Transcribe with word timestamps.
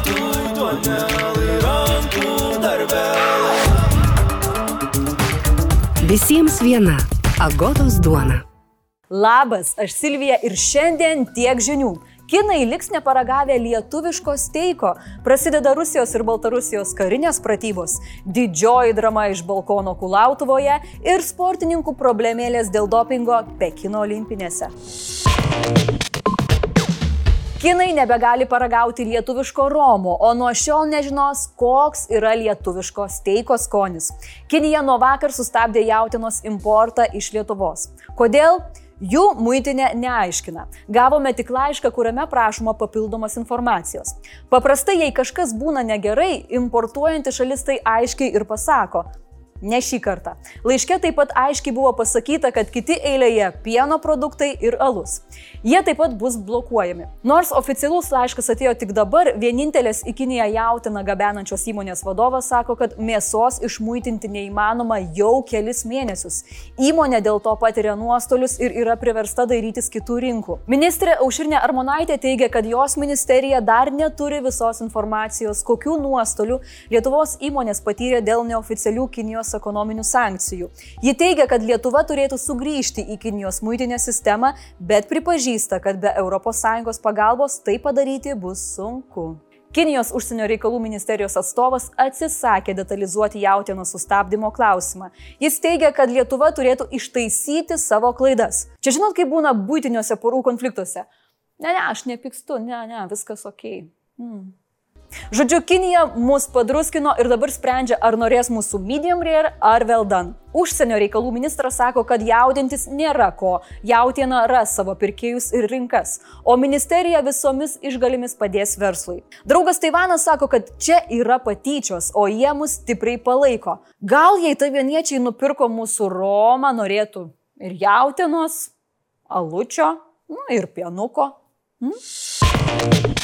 tuoj, 0.00 0.44
duonelai, 0.56 1.58
rankų 1.64 2.30
darbelai. 2.62 3.58
Visiems 6.08 6.60
viena- 6.64 6.96
Agotos 7.46 8.00
duona. 8.00 8.42
Labas, 9.10 9.74
aš 9.76 9.92
Silvija 9.92 10.38
ir 10.42 10.56
šiandien 10.56 11.26
tiek 11.34 11.58
žinių. 11.60 11.92
Kinai 12.32 12.62
liks 12.64 12.88
neparagavę 12.88 13.58
lietuviško 13.60 14.36
steiko. 14.40 14.94
Prasideda 15.24 15.74
Rusijos 15.76 16.14
ir 16.16 16.24
Baltarusijos 16.24 16.94
karinės 16.96 17.42
pratybos, 17.44 17.98
didžioji 18.24 18.96
drama 18.96 19.26
iš 19.34 19.42
balkono 19.44 19.92
Kulautuvoje 20.00 20.78
ir 21.04 21.26
sportininkų 21.26 21.92
problemėlės 22.00 22.72
dėl 22.72 22.88
dopingo 22.88 23.42
Pekino 23.60 24.00
olimpinėse. 24.06 24.72
Kinai 27.62 27.92
nebegali 27.94 28.46
paragauti 28.46 29.04
lietuviško 29.04 29.68
romo, 29.68 30.16
o 30.20 30.32
nuo 30.34 30.48
šiol 30.50 30.88
nežinos, 30.90 31.44
koks 31.56 32.08
yra 32.10 32.32
lietuviško 32.34 33.06
steiko 33.08 33.54
skonis. 33.58 34.08
Kinija 34.50 34.80
nuo 34.82 34.96
vakar 34.98 35.30
sustabdė 35.30 35.84
jautinos 35.86 36.40
importą 36.42 37.06
iš 37.14 37.30
Lietuvos. 37.36 37.84
Kodėl? 38.18 38.58
Jų 39.14 39.22
muitinė 39.38 39.92
neaiškina. 39.94 40.66
Gavome 40.90 41.30
tik 41.38 41.54
laišką, 41.54 41.94
kuriame 41.94 42.26
prašoma 42.30 42.74
papildomos 42.82 43.38
informacijos. 43.38 44.16
Paprastai, 44.50 44.98
jei 45.04 45.14
kažkas 45.14 45.54
būna 45.54 45.86
negerai, 45.86 46.40
importuojanti 46.58 47.30
šalis 47.30 47.62
tai 47.70 47.78
aiškiai 47.78 48.34
ir 48.34 48.42
pasako. 48.50 49.06
Ne 49.62 49.78
šį 49.78 50.00
kartą. 50.02 50.32
Laiške 50.66 50.96
taip 50.98 51.14
pat 51.20 51.30
aiškiai 51.38 51.74
buvo 51.74 51.92
pasakyta, 51.94 52.50
kad 52.50 52.70
kiti 52.74 52.96
eilėje 52.98 53.52
pieno 53.62 54.00
produktai 54.02 54.48
ir 54.58 54.74
alus. 54.82 55.20
Jie 55.62 55.78
taip 55.86 56.00
pat 56.00 56.16
bus 56.18 56.34
blokuojami. 56.34 57.06
Nors 57.22 57.52
oficialus 57.54 58.08
laiškas 58.10 58.50
atėjo 58.56 58.72
tik 58.80 58.90
dabar, 58.96 59.30
vienintelės 59.38 60.02
į 60.02 60.16
Kiniją 60.18 60.48
jautiną 60.50 61.04
gabenančios 61.06 61.62
įmonės 61.70 62.02
vadovas 62.02 62.48
sako, 62.50 62.74
kad 62.80 62.96
mėsos 62.98 63.60
išmuitinti 63.62 64.30
neįmanoma 64.34 64.98
jau 65.14 65.44
kelis 65.46 65.84
mėnesius. 65.86 66.40
Įmonė 66.82 67.22
dėl 67.22 67.38
to 67.44 67.54
patiria 67.62 67.94
nuostolius 67.98 68.58
ir 68.58 68.74
yra 68.82 68.98
priversta 68.98 69.46
darytis 69.46 69.92
kitų 69.94 70.18
rinkų. 70.26 70.58
Ministrė 70.66 71.14
Aušrinė 71.22 71.60
Armonaitė 71.62 72.18
teigia, 72.18 72.50
kad 72.50 72.66
jos 72.66 72.98
ministerija 72.98 73.62
dar 73.62 73.92
neturi 73.94 74.42
visos 74.42 74.82
informacijos, 74.82 75.62
kokių 75.62 76.00
nuostolių 76.02 76.58
Lietuvos 76.90 77.38
įmonės 77.38 77.84
patyrė 77.86 78.18
dėl 78.26 78.42
neoficialių 78.50 79.06
Kinijos 79.14 79.51
ekonominių 79.58 80.04
sankcijų. 80.06 80.70
Ji 81.04 81.14
teigia, 81.18 81.46
kad 81.50 81.62
Lietuva 81.64 82.02
turėtų 82.08 82.38
sugrįžti 82.40 83.04
į 83.14 83.20
Kinijos 83.22 83.62
muitinę 83.62 84.00
sistemą, 84.02 84.54
bet 84.80 85.08
pripažįsta, 85.12 85.80
kad 85.84 86.00
be 86.02 86.12
ES 86.12 87.00
pagalbos 87.02 87.60
tai 87.64 87.78
padaryti 87.78 88.34
bus 88.34 88.62
sunku. 88.76 89.34
Kinijos 89.72 90.10
užsienio 90.12 90.44
reikalų 90.50 90.82
ministerijos 90.84 91.32
atstovas 91.40 91.86
atsisakė 91.96 92.74
detalizuoti 92.76 93.40
jautienos 93.40 93.94
sustabdymo 93.94 94.50
klausimą. 94.52 95.08
Jis 95.40 95.56
teigia, 95.64 95.88
kad 95.96 96.12
Lietuva 96.12 96.50
turėtų 96.52 96.90
ištaisyti 96.92 97.78
savo 97.80 98.10
klaidas. 98.12 98.66
Čia 98.84 98.98
žinot, 98.98 99.16
kaip 99.16 99.32
būna 99.32 99.54
būtiniuose 99.56 100.18
porų 100.20 100.42
konfliktuose. 100.50 101.06
Ne, 101.62 101.70
ne, 101.70 101.86
aš 101.88 102.04
nepykstu, 102.10 102.60
ne, 102.60 102.82
ne, 102.90 103.06
viskas 103.08 103.46
ok. 103.48 103.64
Hmm. 104.20 104.50
Žodžiu, 105.32 105.60
Kinija 105.66 106.06
mus 106.16 106.46
padruskino 106.52 107.14
ir 107.20 107.28
dabar 107.30 107.52
sprendžia, 107.52 107.98
ar 108.00 108.16
norės 108.20 108.50
mūsų 108.52 108.80
medium 108.84 109.22
rare 109.24 109.54
ar 109.60 109.84
well 109.88 110.06
done. 110.08 110.34
Užsienio 110.52 110.98
reikalų 111.00 111.30
ministras 111.32 111.78
sako, 111.80 112.02
kad 112.04 112.20
jaudintis 112.26 112.84
nėra 112.92 113.30
ko, 113.36 113.54
jautiena 113.88 114.42
ras 114.50 114.74
savo 114.76 114.92
pirkėjus 115.00 115.48
ir 115.56 115.64
rinkas, 115.72 116.18
o 116.44 116.58
ministerija 116.60 117.22
visomis 117.24 117.78
išgalimis 117.80 118.36
padės 118.36 118.76
verslui. 118.80 119.22
Draugas 119.48 119.80
Taivanas 119.80 120.26
sako, 120.28 120.50
kad 120.52 120.68
čia 120.76 121.00
yra 121.08 121.40
patyčios, 121.40 122.10
o 122.14 122.26
jie 122.28 122.52
mus 122.56 122.76
stipriai 122.82 123.20
palaiko. 123.24 123.78
Gal 124.00 124.42
jei 124.44 124.58
taivaniečiai 124.60 125.22
nupirko 125.24 125.70
mūsų 125.72 126.12
Romą, 126.12 126.74
norėtų 126.76 127.30
ir 127.64 127.78
jautienos, 127.80 128.66
alučio, 129.32 129.94
nu, 130.28 130.44
ir 130.52 130.68
pienuko. 130.76 131.32
Hmm? 131.82 133.20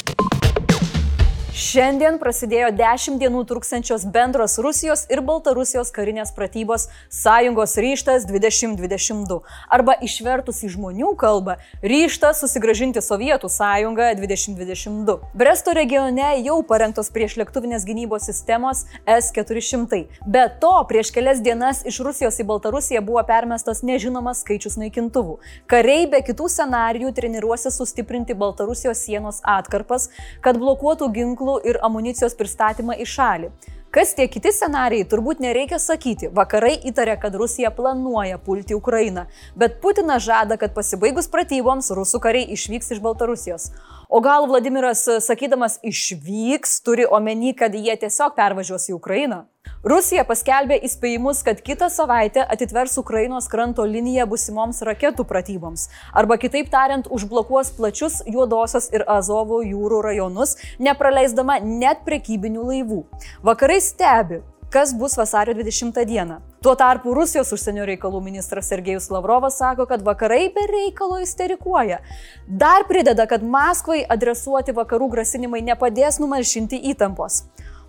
Šiandien 1.59 2.15
prasidėjo 2.21 2.69
10 2.71 3.17
dienų 3.19 3.41
truksančios 3.43 4.05
bendros 4.07 4.53
Rusijos 4.63 5.01
ir 5.11 5.19
Baltarusijos 5.27 5.89
karinės 5.91 6.29
pratybos 6.31 6.85
Sąjungos 7.11 7.73
ryštas 7.83 8.23
2022. 8.29 9.41
Arba 9.67 9.97
išvertus 9.99 10.61
į 10.63 10.69
žmonių 10.77 11.09
kalbą- 11.19 11.57
ryštas 11.91 12.39
susigražinti 12.39 13.03
Sovietų 13.03 13.49
sąjungą 13.51 14.07
2022. 14.21 15.17
Bresto 15.33 15.73
regione 15.75 16.29
jau 16.45 16.63
parengtos 16.63 17.11
priešlėktuvinės 17.11 17.83
gynybos 17.83 18.31
sistemos 18.31 18.85
S-400. 19.05 20.07
Be 20.25 20.47
to, 20.61 20.71
prieš 20.87 21.11
kelias 21.11 21.43
dienas 21.43 21.83
iš 21.83 21.99
Rusijos 21.99 22.39
į 22.39 22.47
Baltarusiją 22.47 23.03
buvo 23.03 23.25
permestas 23.27 23.83
nežinomas 23.83 24.45
skaičius 24.45 24.77
naikintuvų. 24.77 25.37
Kariai 25.67 26.07
be 26.07 26.21
kitų 26.23 26.47
scenarijų 26.47 27.11
treniruosi 27.11 27.67
sustiprinti 27.67 28.33
Baltarusijos 28.33 29.03
sienos 29.03 29.41
atkarpas, 29.43 30.07
kad 30.39 30.55
blokuotų 30.55 31.11
ginklų 31.11 31.48
ginklų 31.49 31.61
ir 31.65 31.79
amunicijos 31.81 32.35
pristatymą 32.35 32.95
į 32.99 33.05
šalį. 33.05 33.49
Kas 33.91 34.13
tie 34.13 34.27
kiti 34.29 34.51
scenarijai, 34.53 35.07
turbūt 35.09 35.39
nereikia 35.41 35.79
sakyti. 35.79 36.29
Vakarai 36.29 36.77
įtarė, 36.85 37.17
kad 37.19 37.33
Rusija 37.33 37.71
planuoja 37.71 38.37
pulti 38.37 38.75
Ukrainą, 38.75 39.25
bet 39.55 39.81
Putinas 39.81 40.21
žada, 40.23 40.57
kad 40.57 40.75
pasibaigus 40.75 41.27
pratyboms 41.27 41.89
rusų 41.89 42.19
kariai 42.21 42.53
išvyks 42.53 42.91
iš 42.93 43.01
Baltarusijos. 43.01 43.71
O 44.11 44.21
gal 44.21 44.47
Vladimiras, 44.47 45.03
sakydamas 45.21 45.75
išvyks, 45.85 46.79
turi 46.81 47.03
omeny, 47.05 47.51
kad 47.53 47.75
jie 47.77 47.93
tiesiog 47.93 48.33
pervažiuos 48.33 48.87
į 48.89 48.95
Ukrainą? 48.95 49.43
Rusija 49.85 50.23
paskelbė 50.25 50.79
įspėjimus, 50.87 51.43
kad 51.45 51.61
kitą 51.61 51.91
savaitę 51.93 52.41
atitvers 52.41 52.97
Ukrainos 52.97 53.45
kranto 53.53 53.85
liniją 53.85 54.25
busimoms 54.33 54.81
raketų 54.89 55.27
pratyboms. 55.29 55.85
Arba 56.09 56.39
kitaip 56.41 56.73
tariant, 56.73 57.05
užblokuos 57.05 57.69
plačius 57.77 58.23
Juodosios 58.25 58.89
ir 58.89 59.05
Azovo 59.05 59.61
jūrų 59.61 60.01
rajonus, 60.09 60.57
nepraleisdama 60.81 61.61
net 61.61 62.01
prekybinių 62.09 62.65
laivų. 62.73 63.03
Vakarai 63.45 63.77
stebi, 63.77 64.41
kas 64.73 64.97
bus 64.97 65.21
vasario 65.21 65.53
20 65.53 66.01
dieną. 66.09 66.41
Tuo 66.61 66.73
tarpu 66.75 67.13
Rusijos 67.15 67.53
užsienio 67.55 67.85
reikalų 67.87 68.19
ministras 68.19 68.67
Sergejus 68.67 69.05
Lavrovas 69.13 69.55
sako, 69.61 69.85
kad 69.87 70.01
vakarai 70.03 70.49
be 70.51 70.65
reikalo 70.67 71.21
isterikuoja. 71.23 72.01
Dar 72.47 72.83
prideda, 72.89 73.23
kad 73.31 73.45
Maskvai 73.47 74.01
adresuoti 74.03 74.75
vakarų 74.75 75.07
grasinimai 75.13 75.61
nepadės 75.63 76.19
numalšinti 76.19 76.81
įtampos. 76.91 77.45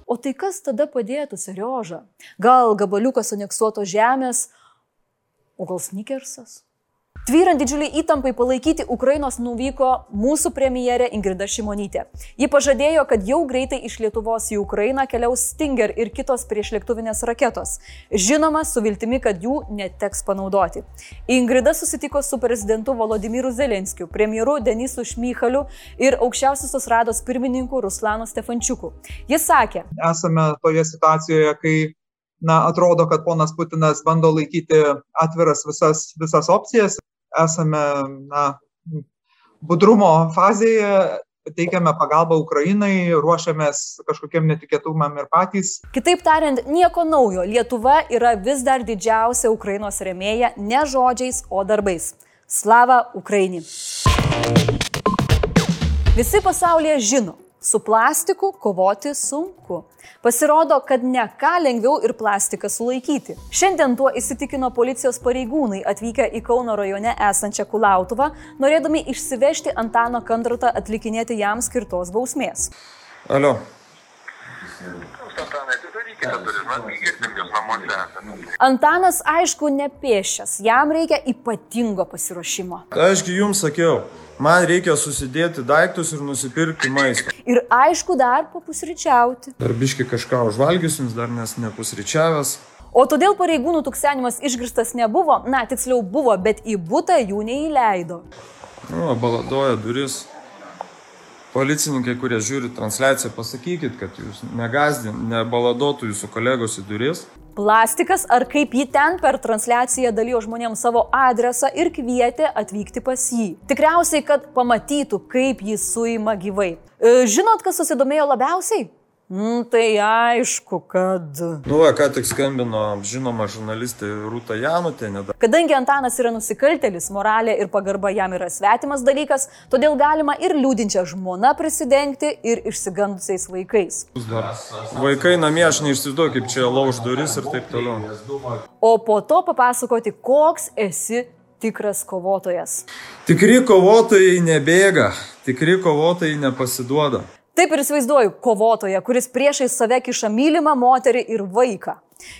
O 0.06 0.14
tai 0.14 0.36
kas 0.38 0.62
tada 0.62 0.86
padėtų, 0.86 1.34
Serioža? 1.34 2.04
Gal 2.38 2.76
gabaliukas 2.78 3.34
aneksuoto 3.34 3.82
žemės, 3.82 4.46
o 5.58 5.66
gal 5.66 5.82
sneakersas? 5.82 6.60
Tvyrant 7.30 7.60
didžiuliai 7.62 8.00
įtampai 8.00 8.32
palaikyti 8.34 8.82
Ukrainos 8.90 9.36
nuvyko 9.38 9.88
mūsų 10.10 10.50
premjerė 10.50 11.06
Ingrida 11.14 11.46
Šimonytė. 11.46 12.00
Ji 12.34 12.48
pažadėjo, 12.50 13.04
kad 13.06 13.22
jau 13.28 13.36
greitai 13.46 13.76
iš 13.86 14.00
Lietuvos 14.02 14.48
į 14.50 14.56
Ukrainą 14.58 15.04
keliaus 15.06 15.44
Stinger 15.52 15.92
ir 15.94 16.08
kitos 16.10 16.42
priešlėktuvinės 16.50 17.20
raketos. 17.30 17.76
Žinoma, 18.10 18.64
su 18.66 18.82
viltimi, 18.82 19.20
kad 19.22 19.38
jų 19.46 19.60
neteks 19.78 20.24
panaudoti. 20.26 20.82
Ingrida 21.30 21.70
susitiko 21.78 22.18
su 22.26 22.40
prezidentu 22.42 22.96
Volodymyru 22.98 23.52
Zelenskiu, 23.54 24.08
premjeru 24.10 24.56
Denisu 24.66 25.04
Šmychaliu 25.12 25.68
ir 26.02 26.16
aukščiausiosios 26.18 26.88
rados 26.90 27.20
pirmininku 27.28 27.84
Ruslanu 27.84 28.26
Stefančiuku. 28.26 28.90
Jis 29.30 29.44
sakė, 29.46 29.84
esame 30.10 30.48
toje 30.66 30.82
situacijoje, 30.88 31.54
kai 31.62 31.76
na, 32.42 32.64
atrodo, 32.72 33.06
kad 33.06 33.22
ponas 33.22 33.54
Putinas 33.54 34.02
bando 34.02 34.34
laikyti 34.34 34.82
atviras 35.22 35.62
visas, 35.68 36.08
visas 36.18 36.50
opcijas 36.50 36.98
esame 37.38 37.82
na, 38.30 38.44
budrumo 39.60 40.30
fazėje, 40.34 41.20
teikiame 41.56 41.92
pagalbą 41.98 42.38
Ukrainai, 42.42 43.10
ruošiamės 43.16 44.02
kažkokiem 44.08 44.48
netikėtumam 44.50 45.16
ir 45.18 45.28
patys. 45.32 45.78
Kitaip 45.94 46.22
tariant, 46.24 46.62
nieko 46.68 47.04
naujo. 47.08 47.44
Lietuva 47.48 48.02
yra 48.12 48.34
vis 48.36 48.64
dar 48.66 48.84
didžiausia 48.86 49.50
Ukrainos 49.52 50.00
remėja 50.04 50.52
ne 50.56 50.84
žodžiais, 50.86 51.44
o 51.50 51.64
darbais. 51.64 52.12
Slava 52.50 53.04
Ukraini. 53.14 53.62
Visi 56.16 56.40
pasaulyje 56.42 56.98
žino, 57.00 57.36
Su 57.62 57.78
plastiku 57.84 58.52
kovoti 58.52 59.14
sunku. 59.14 59.82
Pasirodo, 60.22 60.78
kad 60.88 61.04
ne 61.04 61.26
ką 61.40 61.58
lengviau 61.60 61.98
ir 62.04 62.14
plastiką 62.16 62.68
sulaikyti. 62.72 63.34
Šiandien 63.52 63.96
tuo 64.00 64.08
įsitikino 64.16 64.70
policijos 64.72 65.20
pareigūnai 65.20 65.82
atvykę 65.92 66.30
į 66.38 66.40
Kauno 66.46 66.76
rajone 66.80 67.12
esančią 67.28 67.66
Kulautuvą, 67.68 68.30
norėdami 68.64 69.02
išsivežti 69.12 69.74
Antano 69.76 70.22
Kandratą 70.24 70.72
atlikinėti 70.80 71.36
jam 71.42 71.60
skirtos 71.60 72.14
bausmės. 72.16 72.70
Alio. 73.28 73.58
Antanas, 78.60 79.20
aišku, 79.24 79.70
nepėšęs, 79.72 80.58
jam 80.64 80.92
reikia 80.92 81.20
ypatingo 81.32 82.04
pasiruošimo. 82.08 82.82
Aš 82.92 83.24
gi 83.26 83.38
jums 83.38 83.62
sakiau, 83.64 84.02
man 84.38 84.66
reikia 84.68 84.96
susidėti 85.00 85.64
daiktus 85.66 86.12
ir 86.16 86.24
nusipirkti 86.24 86.92
maistą. 86.92 87.32
Ir 87.48 87.62
aišku, 87.72 88.18
dar 88.20 88.50
papusryčiauti. 88.52 89.54
Dar 89.60 89.76
biški 89.82 90.06
kažką 90.10 90.44
užvalgysiu, 90.50 91.08
dar 91.16 91.32
nes 91.32 91.56
nepusryčiavęs. 91.60 92.58
O 92.90 93.04
todėl 93.06 93.36
pareigūnų 93.38 93.84
tuksenimas 93.86 94.40
išgirstas 94.42 94.96
nebuvo, 94.98 95.44
na, 95.46 95.62
tiksliau 95.70 96.02
buvo, 96.02 96.34
bet 96.42 96.64
į 96.66 96.74
būtą 96.90 97.20
jų 97.22 97.44
neįleido. 97.46 98.24
Nu, 98.90 99.14
baladoja 99.14 99.76
duris. 99.78 100.24
Policininkai, 101.50 102.14
kurie 102.14 102.38
žiūri 102.38 102.68
transliaciją, 102.76 103.32
pasakykit, 103.34 103.96
kad 103.98 104.18
jūs 104.22 104.44
negazdin, 104.54 105.16
nebaladotų 105.32 106.12
jūsų 106.12 106.28
kolegos 106.30 106.76
į 106.78 106.84
duris. 106.86 107.24
Plastikas, 107.56 108.22
ar 108.30 108.44
kaip 108.46 108.76
jį 108.78 108.84
ten 108.94 109.18
per 109.18 109.40
transliaciją 109.42 110.12
dalijo 110.14 110.38
žmonėms 110.44 110.84
savo 110.86 111.08
adresą 111.10 111.72
ir 111.74 111.90
kvietė 111.96 112.46
atvykti 112.54 113.02
pas 113.02 113.24
jį. 113.34 113.48
Tikriausiai, 113.66 114.22
kad 114.28 114.46
pamatytų, 114.54 115.18
kaip 115.32 115.66
jį 115.66 115.74
suima 115.82 116.36
gyvai. 116.38 116.76
E, 117.02 117.26
Žinot, 117.26 117.66
kas 117.66 117.82
susidomėjo 117.82 118.30
labiausiai? 118.30 118.86
Mm, 119.30 119.64
tai 119.70 119.94
aišku, 120.02 120.80
kad. 120.90 121.38
Nu, 121.66 121.76
va, 121.78 121.92
ką 121.94 122.08
tik 122.16 122.26
skambino 122.26 122.80
žinoma 123.06 123.46
žurnalistė 123.46 124.08
Rūta 124.26 124.56
Janutė, 124.58 125.06
Kadangi 125.38 125.76
Antanas 125.78 126.18
yra 126.18 126.32
nusikaltelis, 126.34 127.06
moralė 127.14 127.54
ir 127.62 127.70
pagarba 127.70 128.10
jam 128.10 128.34
yra 128.34 128.48
svetimas 128.50 129.06
dalykas, 129.06 129.46
todėl 129.70 129.94
galima 130.00 130.34
ir 130.42 130.56
liūdinčią 130.58 131.06
žmoną 131.12 131.54
prisidengti 131.54 132.32
ir 132.42 132.64
išsigandusiais 132.66 133.46
vaikais. 133.54 134.02
dar. 134.26 134.50
Vaikai 134.98 135.36
namie, 135.38 135.62
aš 135.68 135.84
neišsivaizduoju, 135.86 136.34
kaip 136.34 136.50
čia 136.50 136.66
lauž 136.66 136.98
duris 137.06 137.38
ir 137.38 137.46
taip 137.54 137.70
toliau. 137.70 138.02
O 138.82 138.96
po 138.98 139.20
to 139.22 139.44
papasakoti, 139.46 140.10
koks 140.10 140.72
esi 140.74 141.28
tikras 141.62 142.02
kovotojas. 142.02 142.80
Tikri 143.30 143.62
kovotojai 143.62 144.40
nebėga, 144.42 145.12
tikri 145.46 145.78
kovotojai 145.78 146.34
nepasiduoda. 146.48 147.22
Taip 147.58 147.72
ir 147.74 147.82
įsivaizduoju 147.82 148.36
kovotoją, 148.44 149.00
kuris 149.02 149.26
priešai 149.28 149.68
save 149.68 149.98
kiša 150.06 150.30
mylimą 150.32 150.76
moterį 150.78 151.26
ir 151.34 151.42
vaiką. 151.42 151.98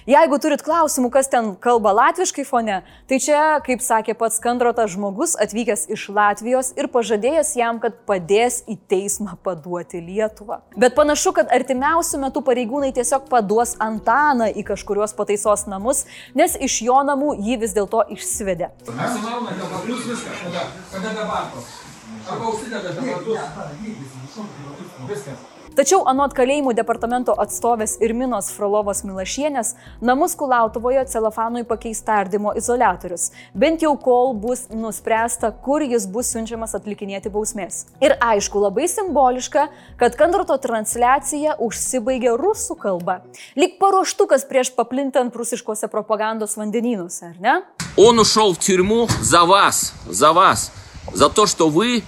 Jeigu 0.09 0.39
turit 0.41 0.63
klausimų, 0.65 1.11
kas 1.13 1.29
ten 1.33 1.55
kalba 1.63 1.93
latviškai 1.97 2.45
fone, 2.49 2.81
tai 3.09 3.19
čia, 3.23 3.41
kaip 3.65 3.83
sakė 3.85 4.15
pats 4.19 4.41
Kandrotas 4.43 4.93
žmogus 4.95 5.37
atvykęs 5.41 5.87
iš 5.93 6.07
Latvijos 6.15 6.73
ir 6.79 6.91
pažadėjęs 6.93 7.53
jam, 7.59 7.81
kad 7.83 7.97
padės 8.09 8.61
į 8.71 8.77
teismą 8.91 9.37
paduoti 9.45 10.03
Lietuvą. 10.05 10.61
Bet 10.81 10.97
panašu, 10.99 11.35
kad 11.37 11.53
artimiausių 11.53 12.23
metų 12.27 12.45
pareigūnai 12.47 12.93
tiesiog 12.97 13.29
paduos 13.33 13.77
Antaną 13.81 14.51
į 14.53 14.67
kažkurios 14.73 15.17
pataisos 15.17 15.67
namus, 15.71 16.05
nes 16.37 16.57
iš 16.61 16.81
jo 16.87 17.01
namų 17.07 17.37
jį 17.41 17.61
vis 17.65 17.77
dėlto 17.77 18.05
išsivedė. 18.17 18.73
Atsimaunate 18.91 19.71
batus 19.73 20.09
viskas, 20.13 20.45
kada, 20.45 20.67
kada 20.93 21.15
dabar. 21.23 21.53
Arba 22.31 22.51
užsidedate 22.53 23.01
batus. 23.01 24.20
Viskas. 25.10 25.52
Tačiau 25.76 26.06
anot 26.08 26.32
kalėjimų 26.32 26.72
departamento 26.72 27.34
atstovės 27.36 27.98
Irminos 28.00 28.48
Frolovos 28.56 29.02
Milašienės, 29.04 29.74
namus 30.00 30.32
Kulautuvoje 30.40 31.02
celofanui 31.12 31.66
pakeis 31.68 32.00
tardymo 32.06 32.54
izolatorius, 32.56 33.26
bent 33.52 33.84
jau 33.84 33.92
kol 34.00 34.32
bus 34.40 34.70
nuspręsta, 34.72 35.50
kur 35.66 35.84
jis 35.84 36.06
bus 36.08 36.32
siunčiamas 36.32 36.78
atlikinėti 36.80 37.34
bausmės. 37.34 37.82
Ir 38.00 38.16
aišku, 38.24 38.64
labai 38.64 38.88
simboliška, 38.88 39.68
kad 40.00 40.16
Kandroto 40.16 40.56
transliacija 40.64 41.58
užsibaigė 41.60 42.38
rusų 42.40 42.80
kalba, 42.80 43.20
lyg 43.60 43.76
paruoštukas 43.82 44.48
prieš 44.48 44.72
paplintant 44.80 45.36
rusiškose 45.36 45.92
propagandos 45.92 46.56
vandenynuose, 46.56 47.34
ar 47.34 47.42
ne? 47.44 47.62
Он 47.98 48.20
ушел 48.20 48.54
в 48.54 48.60
тюрьму 48.60 49.08
за 49.22 49.44
вас, 49.44 49.94
за 50.08 50.32
вас, 50.32 50.72
за 51.14 51.30
то, 51.30 51.46
что 51.48 51.68
вы 51.68 52.04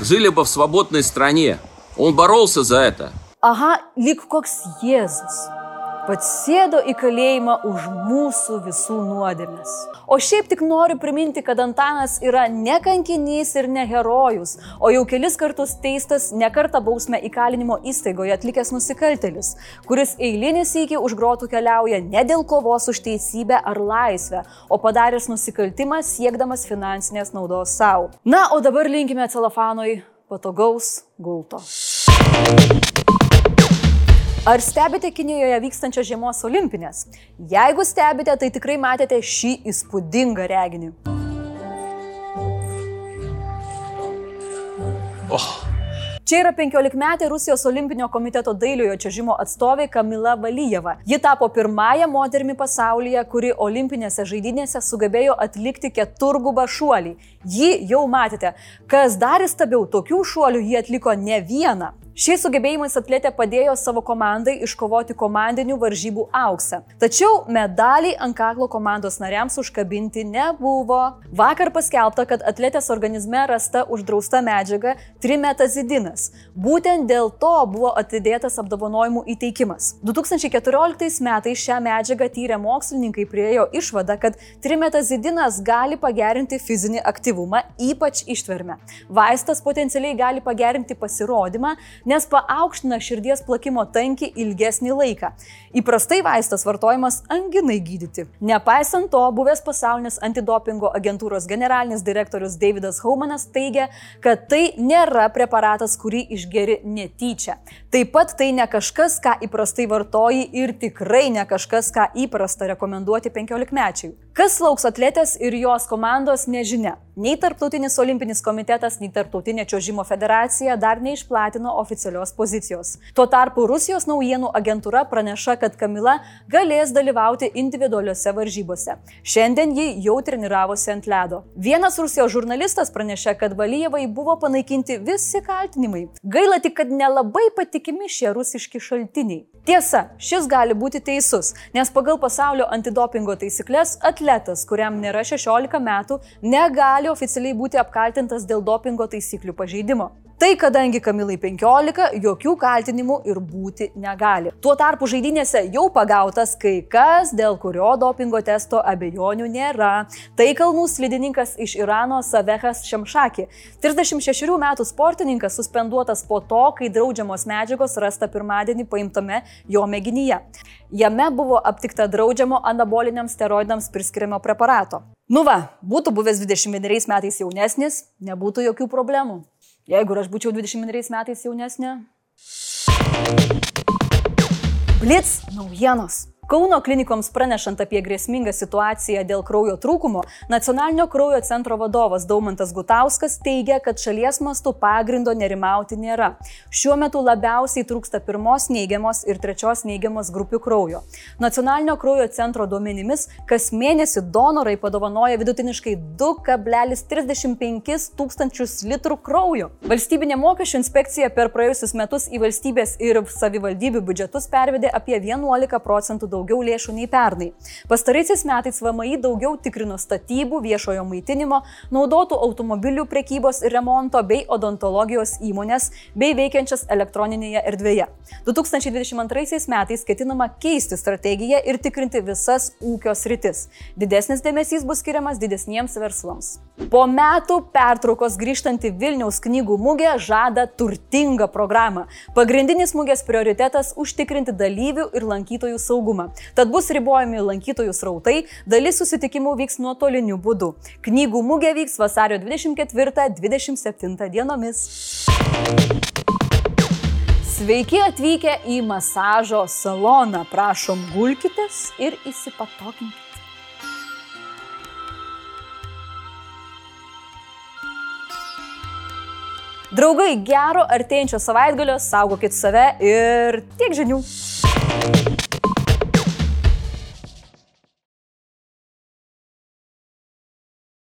жили 0.00 0.28
бы 0.28 0.44
в 0.44 0.48
свободной 0.48 1.02
стране. 1.02 1.58
Он 1.96 2.14
боролся 2.14 2.62
за 2.62 2.78
это. 2.78 3.12
Aha, 3.42 3.80
lyg 3.96 4.20
koks 4.28 4.64
Jėzus. 4.82 5.55
Pats 6.06 6.26
sėdo 6.44 6.78
į 6.86 6.92
kalėjimą 7.00 7.54
už 7.66 7.86
mūsų 8.06 8.60
visų 8.62 8.94
nuodėmes. 9.08 9.70
O 10.06 10.20
šiaip 10.22 10.46
tik 10.52 10.60
noriu 10.62 10.94
priminti, 11.02 11.42
kad 11.42 11.58
Antanas 11.58 12.20
yra 12.22 12.44
ne 12.46 12.76
kankinys 12.84 13.50
ir 13.58 13.66
ne 13.66 13.82
herojus, 13.90 14.52
o 14.78 14.92
jau 14.94 15.02
kelis 15.10 15.34
kartus 15.40 15.72
teistas 15.82 16.28
nekarta 16.30 16.78
bausmę 16.78 17.18
įkalinimo 17.26 17.80
įstaigoje 17.90 18.36
atlikęs 18.36 18.70
nusikaltelis, 18.76 19.56
kuris 19.90 20.14
eilinį 20.22 20.62
sykį 20.70 21.00
už 21.02 21.16
grotų 21.18 21.50
keliauja 21.50 21.98
ne 22.04 22.22
dėl 22.28 22.46
kovos 22.46 22.86
už 22.92 23.02
teisybę 23.08 23.58
ar 23.58 23.82
laisvę, 23.82 24.44
o 24.70 24.78
padaręs 24.78 25.26
nusikaltimą 25.32 26.04
siekdamas 26.06 26.68
finansinės 26.70 27.34
naudos 27.34 27.74
savo. 27.74 28.12
Na, 28.22 28.46
o 28.54 28.62
dabar 28.62 28.86
linkime 28.86 29.26
celofanui 29.32 30.04
patogaus 30.30 31.00
gulto. 31.18 31.58
Ar 34.46 34.60
stebite 34.60 35.08
Kinijoje 35.10 35.56
vykstančios 35.58 36.06
žiemos 36.06 36.44
olimpinės? 36.46 37.00
Jeigu 37.50 37.82
stebite, 37.82 38.30
tai 38.38 38.48
tikrai 38.54 38.76
matėte 38.78 39.18
šį 39.18 39.50
įspūdingą 39.72 40.46
reginį. 40.52 40.92
Čia 46.22 46.44
yra 46.44 46.54
15-metė 46.54 47.32
Rusijos 47.34 47.66
olimpinio 47.66 48.06
komiteto 48.06 48.54
dailiojo 48.54 48.94
čiažimo 49.02 49.34
atstovė 49.34 49.88
Kamila 49.90 50.38
Valyjeva. 50.38 51.00
Ji 51.10 51.18
tapo 51.26 51.50
pirmąją 51.50 52.06
moterimi 52.14 52.54
pasaulyje, 52.54 53.26
kuri 53.34 53.50
olimpinėse 53.50 54.30
žaidynėse 54.30 54.78
sugebėjo 54.78 55.34
atlikti 55.42 55.90
keturgubą 55.90 56.70
šuolį. 56.70 57.16
Jį 57.58 57.76
jau 57.90 58.06
matėte. 58.06 58.54
Kas 58.86 59.18
dar 59.18 59.42
įstabiau, 59.42 59.88
tokių 59.90 60.22
šuolių 60.22 60.66
ji 60.70 60.84
atliko 60.86 61.18
ne 61.18 61.42
vieną. 61.42 61.96
Šiais 62.16 62.40
sugebėjimais 62.40 62.94
atletė 62.96 63.28
padėjo 63.36 63.74
savo 63.76 64.00
komandai 64.00 64.54
iškovoti 64.64 65.12
komandinių 65.20 65.74
varžybų 65.76 66.22
auksą. 66.32 66.78
Tačiau 66.96 67.42
medaliai 67.52 68.14
ant 68.24 68.32
kaklo 68.38 68.70
komandos 68.72 69.18
nariams 69.20 69.58
užkabinti 69.60 70.22
nebuvo. 70.24 71.00
Vakar 71.36 71.68
paskelbta, 71.74 72.24
kad 72.30 72.40
atletės 72.40 72.88
organizme 72.94 73.42
rasta 73.50 73.82
uždrausta 73.92 74.40
medžiaga 74.46 74.94
trimetazidinas. 75.20 76.30
Būtent 76.56 77.04
dėl 77.10 77.28
to 77.36 77.50
buvo 77.74 77.90
atidėtas 78.00 78.56
apdovanojimų 78.64 79.26
įteikimas. 79.34 79.90
2014 80.00 81.20
metais 81.28 81.66
šią 81.66 81.82
medžiagą 81.84 82.30
tyrę 82.32 82.56
mokslininkai 82.64 83.28
priejo 83.28 83.68
išvadą, 83.76 84.16
kad 84.24 84.40
trimetazidinas 84.64 85.60
gali 85.60 86.00
pagerinti 86.00 86.62
fizinį 86.64 87.04
aktyvumą, 87.12 87.60
ypač 87.90 88.24
ištvermę. 88.24 88.80
Vaistas 89.20 89.60
potencialiai 89.60 90.16
gali 90.16 90.46
pagerinti 90.48 90.96
pasirodymą, 90.96 91.76
nes 92.06 92.26
paaukština 92.30 92.98
širdies 93.02 93.42
plakimo 93.46 93.84
tankį 93.92 94.30
ilgesnį 94.42 94.94
laiką. 94.96 95.32
Įprastai 95.76 96.22
vaistas 96.24 96.64
vartojamas 96.66 97.20
anginai 97.32 97.78
gydyti. 97.84 98.26
Nepaisant 98.40 99.10
to, 99.12 99.22
buvęs 99.36 99.62
pasaulinės 99.66 100.20
antidopingo 100.24 100.92
agentūros 100.96 101.48
generalinis 101.50 102.04
direktorius 102.06 102.56
Davidas 102.62 103.02
Haumanas 103.04 103.48
teigia, 103.52 103.88
kad 104.24 104.46
tai 104.50 104.70
nėra 104.78 105.28
preparatas, 105.34 105.98
kurį 106.00 106.22
išgeri 106.38 106.80
netyčia. 106.86 107.58
Taip 107.92 108.14
pat 108.14 108.36
tai 108.38 108.52
ne 108.56 108.66
kažkas, 108.70 109.18
ką 109.22 109.36
įprastai 109.48 109.88
vartoji 109.90 110.46
ir 110.62 110.76
tikrai 110.80 111.26
ne 111.34 111.44
kažkas, 111.48 111.92
ką 111.92 112.12
įprasta 112.26 112.70
rekomenduoti 112.72 113.34
15-mečiai. 113.34 114.25
Kas 114.36 114.58
lauks 114.60 114.84
atletės 114.84 115.30
ir 115.40 115.54
jos 115.56 115.86
komandos, 115.88 116.42
nežinia. 116.44 116.98
Nei 117.16 117.38
Tarptautinis 117.40 117.94
olimpinis 117.96 118.42
komitetas, 118.44 118.98
nei 119.00 119.08
Tarptautinė 119.08 119.64
čiuožimo 119.64 120.02
federacija 120.04 120.74
dar 120.76 120.98
neišplatino 121.00 121.70
oficialios 121.80 122.34
pozicijos. 122.36 122.90
Tuo 123.16 123.24
tarpu 123.32 123.64
Rusijos 123.70 124.04
naujienų 124.04 124.50
agentūra 124.60 125.06
praneša, 125.08 125.54
kad 125.62 125.78
Kamila 125.80 126.18
galės 126.52 126.92
dalyvauti 126.92 127.48
individualiuose 127.62 128.34
varžybose. 128.36 128.98
Šiandien 129.24 129.72
ji 129.78 129.86
jau 130.04 130.18
treniravosi 130.26 130.92
ant 130.92 131.08
ledo. 131.08 131.40
Vienas 131.56 131.96
Rusijos 131.96 132.34
žurnalistas 132.36 132.92
pranešė, 132.92 133.38
kad 133.40 133.56
Valyjevai 133.56 134.04
buvo 134.12 134.36
panaikinti 134.44 134.98
visi 135.00 135.40
kaltinimai. 135.48 136.10
Gaila 136.20 136.60
tik, 136.60 136.76
kad 136.82 136.92
nelabai 136.92 137.46
patikimi 137.56 138.12
šie 138.12 138.36
rusiški 138.36 138.84
šaltiniai. 138.90 139.46
Tiesa, 139.64 140.04
šis 140.20 140.44
gali 140.46 140.76
būti 140.76 141.00
teisus, 141.02 141.54
nes 141.74 141.88
pagal 141.90 142.20
pasaulio 142.22 142.68
antidopingo 142.76 143.34
taisyklės 143.40 143.96
atletas, 144.26 144.64
kuriam 144.66 144.98
nėra 145.00 145.22
16 145.24 145.80
metų, 145.80 146.18
negali 146.42 147.10
oficialiai 147.12 147.54
būti 147.54 147.78
apkaltintas 147.78 148.46
dėl 148.46 148.62
dopingo 148.62 149.06
taisyklių 149.06 149.54
pažeidimo. 149.54 150.10
Tai 150.36 150.50
kadangi 150.60 151.00
Kamilai 151.00 151.38
15, 151.40 152.10
jokių 152.20 152.50
kaltinimų 152.60 153.14
ir 153.24 153.38
būti 153.40 153.86
negali. 153.96 154.50
Tuo 154.60 154.74
tarpu 154.76 155.08
žaidynėse 155.08 155.62
jau 155.72 155.86
pagautas 155.94 156.52
kai 156.60 156.82
kas, 156.92 157.30
dėl 157.32 157.56
kurio 157.62 157.94
dopingo 157.96 158.42
testo 158.44 158.82
abejonių 158.84 159.48
nėra. 159.54 159.94
Tai 160.36 160.48
kalnų 160.58 160.84
slidininkas 160.92 161.54
iš 161.56 161.78
Irano 161.80 162.20
Savehas 162.20 162.84
Šemšaki. 162.84 163.48
36 163.80 164.52
metų 164.60 164.84
sportininkas 164.84 165.56
suspenduotas 165.56 166.26
po 166.28 166.42
to, 166.44 166.66
kai 166.76 166.92
draudžiamos 166.92 167.48
medžiagos 167.48 167.96
rasta 167.96 168.28
pirmadienį 168.28 168.84
paimtame 168.92 169.40
jo 169.72 169.88
mėginyje. 169.88 170.42
Jame 170.92 171.32
buvo 171.32 171.64
aptikta 171.64 172.12
draudžiamo 172.12 172.60
anaboliniams 172.60 173.32
steroidams 173.32 173.88
priskiriamo 173.88 174.44
preparato. 174.44 175.00
Nu 175.32 175.48
va, 175.48 175.72
būtų 175.82 176.12
buvęs 176.14 176.44
21 176.44 177.08
metais 177.10 177.40
jaunesnis, 177.40 178.04
nebūtų 178.22 178.68
jokių 178.68 178.86
problemų. 178.92 179.40
Jeigu 179.86 180.16
aš 180.18 180.26
būčiau 180.26 180.50
21 180.50 181.12
metais 181.14 181.44
jaunesnė. 181.46 181.92
Blitz 184.98 185.36
naujienos. 185.54 186.24
Kauno 186.46 186.76
klinikoms 186.78 187.32
pranešant 187.34 187.80
apie 187.82 187.98
grėsmingą 188.06 188.52
situaciją 188.54 189.24
dėl 189.26 189.40
kraujo 189.42 189.72
trūkumo, 189.82 190.20
Nacionalinio 190.46 191.08
kraujo 191.10 191.40
centro 191.42 191.74
vadovas 191.80 192.22
Daumantas 192.30 192.70
Gutauskas 192.76 193.40
teigia, 193.42 193.80
kad 193.82 193.98
šalies 193.98 194.38
mastu 194.46 194.70
pagrindo 194.70 195.34
nerimauti 195.34 195.98
nėra. 195.98 196.28
Šiuo 196.70 196.94
metu 197.00 197.18
labiausiai 197.26 197.82
trūksta 197.88 198.20
pirmos 198.22 198.68
neigiamos 198.70 199.24
ir 199.26 199.40
trečios 199.42 199.82
neigiamos 199.88 200.30
grupių 200.36 200.60
kraujo. 200.62 201.00
Nacionalinio 201.42 201.96
kraujo 201.98 202.28
centro 202.38 202.68
duomenimis, 202.70 203.26
kas 203.50 203.72
mėnesį 203.74 204.22
donorai 204.30 204.76
padovanoja 204.78 205.42
vidutiniškai 205.42 205.96
2,35 206.22 208.06
tūkstančius 208.22 208.76
litrų 208.86 209.18
kraujo. 209.26 209.72
Valstybinė 209.90 210.38
mokesčių 210.44 210.78
inspekcija 210.84 211.34
per 211.34 211.50
praėjusius 211.50 211.98
metus 211.98 212.30
į 212.30 212.44
valstybės 212.46 212.94
ir 213.02 213.24
savivaldybių 213.34 214.06
biudžetus 214.06 214.46
pervedė 214.54 214.94
apie 214.94 215.18
11 215.18 215.82
procentų 215.82 216.35
daugiau 216.36 216.60
lėšų 216.66 216.94
nei 216.96 217.08
pernai. 217.10 217.50
Pastaraisiais 217.90 218.44
metais 218.48 218.80
VMI 218.84 219.16
daugiau 219.24 219.56
tikrino 219.60 219.98
statybų, 220.00 220.60
viešojo 220.66 221.04
maitinimo, 221.08 221.62
naudotų 221.94 222.38
automobilių 222.46 223.06
prekybos 223.10 223.62
ir 223.64 223.74
remonto 223.76 224.22
bei 224.26 224.44
odontologijos 224.46 225.38
įmonės 225.44 225.90
bei 226.14 226.36
veikiančias 226.38 226.86
elektroninėje 226.92 227.64
erdvėje. 227.72 228.08
2022 228.48 229.66
metais 229.72 230.06
ketinama 230.06 230.50
keisti 230.62 230.98
strategiją 231.00 231.62
ir 231.64 231.80
tikrinti 231.82 232.22
visas 232.26 232.72
ūkio 232.80 233.16
sritis. 233.16 233.66
Didesnis 233.96 234.44
dėmesys 234.44 234.86
bus 234.86 235.04
skiriamas 235.04 235.42
didesniems 235.42 235.98
verslams. 236.00 236.56
Po 236.76 237.06
metų 237.08 237.62
pertraukos 237.72 238.34
grįžtanti 238.36 238.90
Vilniaus 239.00 239.40
knygų 239.40 239.78
mugė 239.80 240.18
žada 240.20 240.66
turtingą 240.68 241.48
programą. 241.48 242.04
Pagrindinis 242.36 242.92
mugės 242.94 243.24
prioritetas- 243.24 243.94
užtikrinti 244.02 244.52
dalyvių 244.52 245.08
ir 245.16 245.22
lankytojų 245.24 245.78
saugumą. 245.80 246.28
Tad 246.54 246.68
bus 246.70 246.90
ribojami 246.90 247.40
lankytojų 247.40 247.92
srautai, 247.96 248.44
dalis 248.66 249.00
susitikimų 249.00 249.56
vyks 249.56 249.78
nuotoliniu 249.80 250.36
būdu. 250.36 250.74
Knygų 251.00 251.42
mugė 251.42 251.72
vyks 251.80 251.96
vasario 251.96 252.38
24-27 252.44 254.28
dienomis. 254.28 254.76
Sveiki 257.56 258.02
atvykę 258.04 258.58
į 258.68 258.82
masažo 258.84 259.64
saloną. 259.66 260.44
Prašom, 260.50 260.98
gulkitės 261.14 261.92
ir 261.98 262.12
įsipatokinkite. 262.28 263.25
Draugai, 269.96 270.34
gero 270.44 270.82
artėjančio 270.92 271.38
savaitgalio, 271.40 271.94
saugokit 272.02 272.52
save 272.52 272.84
ir 273.00 273.62
tiek 273.80 273.96
žinių. 273.96 274.20